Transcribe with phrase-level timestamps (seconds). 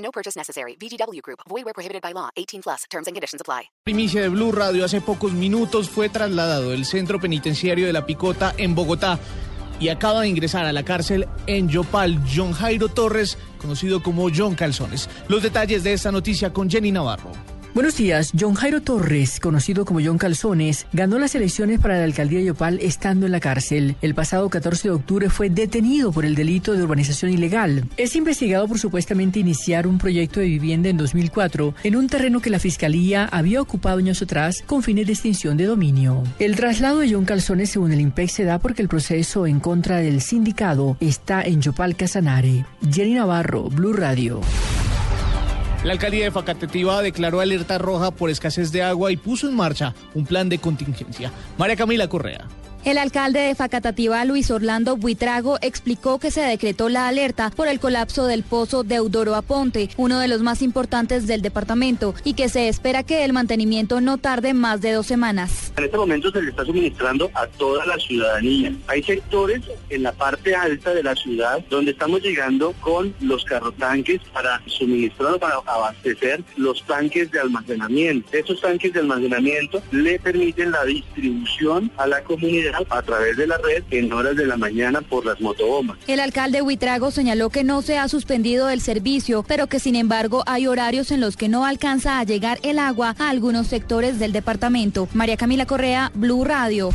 [0.00, 0.76] No purchase necessary.
[0.76, 1.40] VGW Group.
[1.48, 2.30] Void where prohibited by law.
[2.36, 2.84] 18 plus.
[2.90, 3.70] Terms and conditions apply.
[3.84, 8.54] Primicia de Blue Radio hace pocos minutos fue trasladado del centro penitenciario de La Picota
[8.58, 9.18] en Bogotá
[9.80, 14.54] y acaba de ingresar a la cárcel en Yopal John Jairo Torres, conocido como John
[14.54, 15.08] Calzones.
[15.28, 17.32] Los detalles de esta noticia con Jenny Navarro.
[17.72, 18.32] Buenos días.
[18.38, 22.80] John Jairo Torres, conocido como John Calzones, ganó las elecciones para la alcaldía de Yopal
[22.82, 23.94] estando en la cárcel.
[24.02, 27.88] El pasado 14 de octubre fue detenido por el delito de urbanización ilegal.
[27.96, 32.50] Es investigado por supuestamente iniciar un proyecto de vivienda en 2004 en un terreno que
[32.50, 36.24] la fiscalía había ocupado años atrás con fines de extinción de dominio.
[36.40, 39.98] El traslado de John Calzones, según el IMPEC, se da porque el proceso en contra
[39.98, 42.66] del sindicado está en Yopal Casanare.
[42.90, 44.40] Jenny Navarro, Blue Radio.
[45.82, 49.94] La alcaldía de Facatativá declaró alerta roja por escasez de agua y puso en marcha
[50.12, 51.32] un plan de contingencia.
[51.56, 52.46] María Camila Correa.
[52.82, 57.78] El alcalde de Facatativá, Luis Orlando Buitrago, explicó que se decretó la alerta por el
[57.78, 62.68] colapso del pozo Deudoro Aponte, uno de los más importantes del departamento, y que se
[62.68, 65.74] espera que el mantenimiento no tarde más de dos semanas.
[65.76, 68.72] En este momento se le está suministrando a toda la ciudadanía.
[68.86, 74.22] Hay sectores en la parte alta de la ciudad donde estamos llegando con los carrotanques
[74.32, 78.26] para suministrar, para abastecer los tanques de almacenamiento.
[78.32, 83.58] Estos tanques de almacenamiento le permiten la distribución a la comunidad a través de la
[83.58, 85.98] red en horas de la mañana por las motobombas.
[86.06, 90.42] El alcalde Huitrago señaló que no se ha suspendido el servicio, pero que sin embargo
[90.46, 94.32] hay horarios en los que no alcanza a llegar el agua a algunos sectores del
[94.32, 95.08] departamento.
[95.14, 96.90] María Camila Correa, Blue Radio.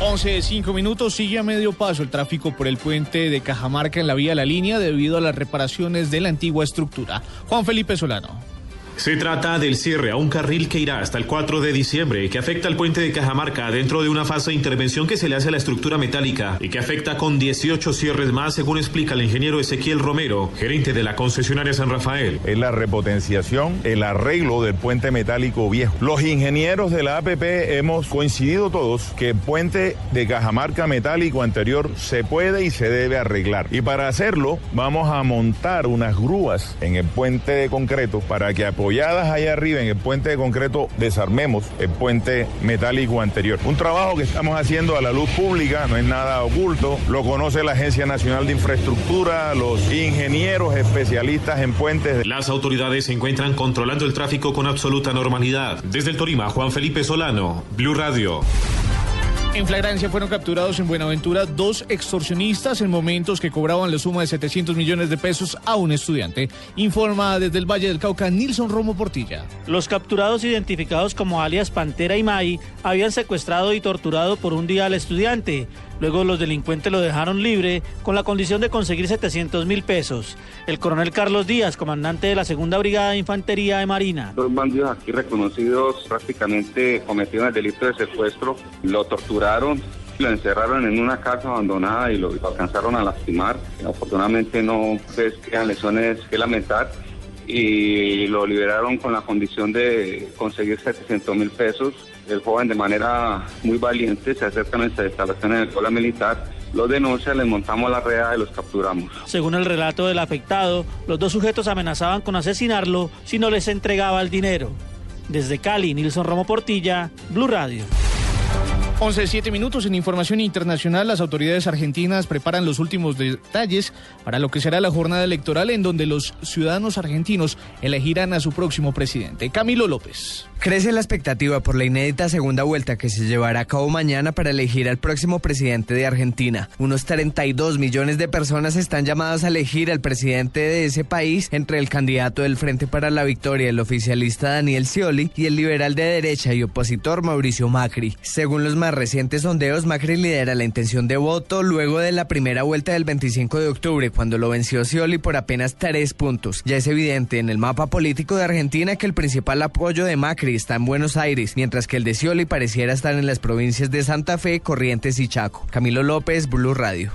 [0.00, 4.00] 11 de 5 minutos sigue a medio paso el tráfico por el puente de Cajamarca
[4.00, 7.22] en la vía La Línea debido a las reparaciones de la antigua estructura.
[7.48, 8.53] Juan Felipe Solano.
[8.96, 12.38] Se trata del cierre a un carril que irá hasta el 4 de diciembre, que
[12.38, 15.48] afecta al puente de Cajamarca dentro de una fase de intervención que se le hace
[15.48, 19.58] a la estructura metálica y que afecta con 18 cierres más, según explica el ingeniero
[19.58, 22.40] Ezequiel Romero, gerente de la concesionaria San Rafael.
[22.46, 25.94] Es la repotenciación, el arreglo del puente metálico viejo.
[26.00, 31.90] Los ingenieros de la APP hemos coincidido todos que el puente de Cajamarca metálico anterior
[31.96, 33.66] se puede y se debe arreglar.
[33.72, 38.64] Y para hacerlo, vamos a montar unas grúas en el puente de concreto para que
[38.84, 43.58] apoyadas allá arriba en el puente de concreto desarmemos el puente metálico anterior.
[43.64, 47.64] Un trabajo que estamos haciendo a la luz pública, no es nada oculto, lo conoce
[47.64, 52.26] la Agencia Nacional de Infraestructura, los ingenieros especialistas en puentes.
[52.26, 55.82] Las autoridades se encuentran controlando el tráfico con absoluta normalidad.
[55.84, 58.42] Desde el Torima, Juan Felipe Solano, Blue Radio.
[59.54, 64.26] En flagrancia fueron capturados en Buenaventura dos extorsionistas en momentos que cobraban la suma de
[64.26, 66.48] 700 millones de pesos a un estudiante.
[66.74, 69.44] Informa desde el Valle del Cauca Nilson Romo Portilla.
[69.68, 74.86] Los capturados identificados como alias Pantera y Mai habían secuestrado y torturado por un día
[74.86, 75.68] al estudiante.
[76.00, 80.36] Luego los delincuentes lo dejaron libre con la condición de conseguir 700 mil pesos.
[80.66, 84.32] El coronel Carlos Díaz, comandante de la Segunda Brigada de Infantería de Marina.
[84.34, 89.80] Dos bandidos aquí reconocidos prácticamente cometieron el delito de secuestro, lo torturaron,
[90.18, 93.56] lo encerraron en una casa abandonada y lo, lo alcanzaron a lastimar.
[93.86, 96.90] Afortunadamente no pues, quedan lesiones que lamentar
[97.46, 101.94] y lo liberaron con la condición de conseguir 700 mil pesos.
[102.28, 106.50] El joven de manera muy valiente se acerca a nuestra instalación en el escuela militar,
[106.72, 109.10] los denuncia, les montamos la red y los capturamos.
[109.26, 114.22] Según el relato del afectado, los dos sujetos amenazaban con asesinarlo si no les entregaba
[114.22, 114.72] el dinero.
[115.28, 117.84] Desde Cali, Nilson Romo Portilla, Blue Radio.
[119.00, 121.08] 11, 7 minutos en información internacional.
[121.08, 123.92] Las autoridades argentinas preparan los últimos detalles
[124.24, 128.52] para lo que será la jornada electoral en donde los ciudadanos argentinos elegirán a su
[128.52, 130.46] próximo presidente, Camilo López.
[130.60, 134.48] Crece la expectativa por la inédita segunda vuelta que se llevará a cabo mañana para
[134.48, 136.70] elegir al próximo presidente de Argentina.
[136.78, 141.78] Unos 32 millones de personas están llamadas a elegir al presidente de ese país entre
[141.80, 146.04] el candidato del Frente para la Victoria, el oficialista Daniel Scioli, y el liberal de
[146.04, 148.16] derecha y opositor Mauricio Macri.
[148.22, 152.64] Según los más recientes sondeos, Macri lidera la intención de voto luego de la primera
[152.64, 156.60] vuelta del 25 de octubre, cuando lo venció Scioli por apenas tres puntos.
[156.66, 160.54] Ya es evidente en el mapa político de Argentina que el principal apoyo de Macri
[160.54, 164.04] está en Buenos Aires, mientras que el de Scioli pareciera estar en las provincias de
[164.04, 165.66] Santa Fe, Corrientes y Chaco.
[165.70, 167.10] Camilo López, Blue Radio.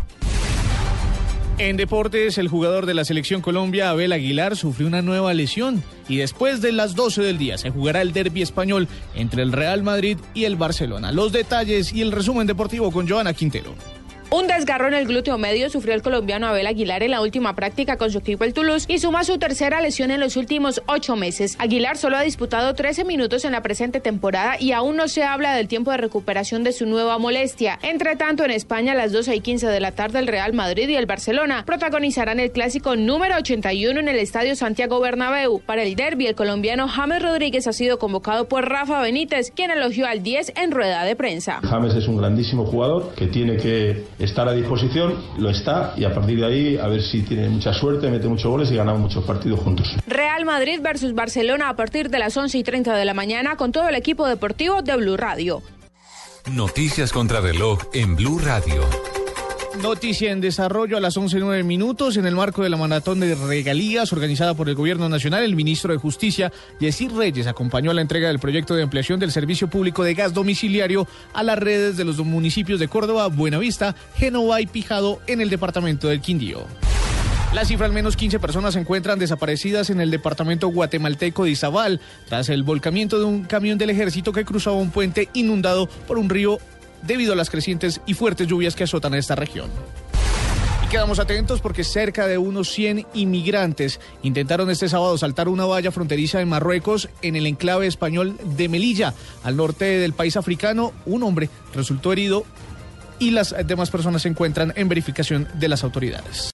[1.59, 6.15] En deportes, el jugador de la selección Colombia, Abel Aguilar, sufrió una nueva lesión y
[6.15, 10.17] después de las 12 del día se jugará el derby español entre el Real Madrid
[10.33, 11.11] y el Barcelona.
[11.11, 13.75] Los detalles y el resumen deportivo con Joana Quintero.
[14.31, 17.97] Un desgarro en el glúteo medio sufrió el colombiano Abel Aguilar en la última práctica
[17.97, 21.55] con su equipo el Toulouse y suma su tercera lesión en los últimos ocho meses.
[21.57, 25.55] Aguilar solo ha disputado 13 minutos en la presente temporada y aún no se habla
[25.55, 27.79] del tiempo de recuperación de su nueva molestia.
[27.81, 30.87] Entre tanto, en España a las 12 y 15 de la tarde el Real Madrid
[30.89, 35.59] y el Barcelona protagonizarán el clásico número 81 en el Estadio Santiago Bernabéu.
[35.65, 40.05] Para el derby, el colombiano James Rodríguez ha sido convocado por Rafa Benítez, quien elogió
[40.05, 41.61] al 10 en rueda de prensa.
[41.63, 46.13] James es un grandísimo jugador que tiene que estar a disposición, lo está y a
[46.13, 49.23] partir de ahí a ver si tiene mucha suerte, mete muchos goles y ganamos muchos
[49.23, 49.95] partidos juntos.
[50.05, 53.71] Real Madrid versus Barcelona a partir de las 11 y 30 de la mañana con
[53.71, 55.61] todo el equipo deportivo de Blue Radio.
[56.51, 59.08] Noticias contra reloj en Blue Radio.
[59.81, 62.17] Noticia en desarrollo a las 11.09 minutos.
[62.17, 65.93] En el marco de la maratón de regalías organizada por el Gobierno Nacional, el ministro
[65.93, 70.15] de Justicia, Yesir Reyes, acompañó la entrega del proyecto de ampliación del servicio público de
[70.15, 75.39] gas domiciliario a las redes de los municipios de Córdoba, Buenavista, Génova y Pijado en
[75.39, 76.65] el departamento del Quindío.
[77.53, 82.01] La cifra, al menos 15 personas se encuentran desaparecidas en el departamento guatemalteco de Izabal
[82.27, 86.29] tras el volcamiento de un camión del ejército que cruzaba un puente inundado por un
[86.29, 86.59] río
[87.03, 89.69] debido a las crecientes y fuertes lluvias que azotan a esta región.
[90.89, 96.41] Quedamos atentos porque cerca de unos 100 inmigrantes intentaron este sábado saltar una valla fronteriza
[96.41, 99.13] en Marruecos en el enclave español de Melilla,
[99.43, 100.91] al norte del país africano.
[101.05, 102.43] Un hombre resultó herido
[103.19, 106.47] y las demás personas se encuentran en verificación de las autoridades.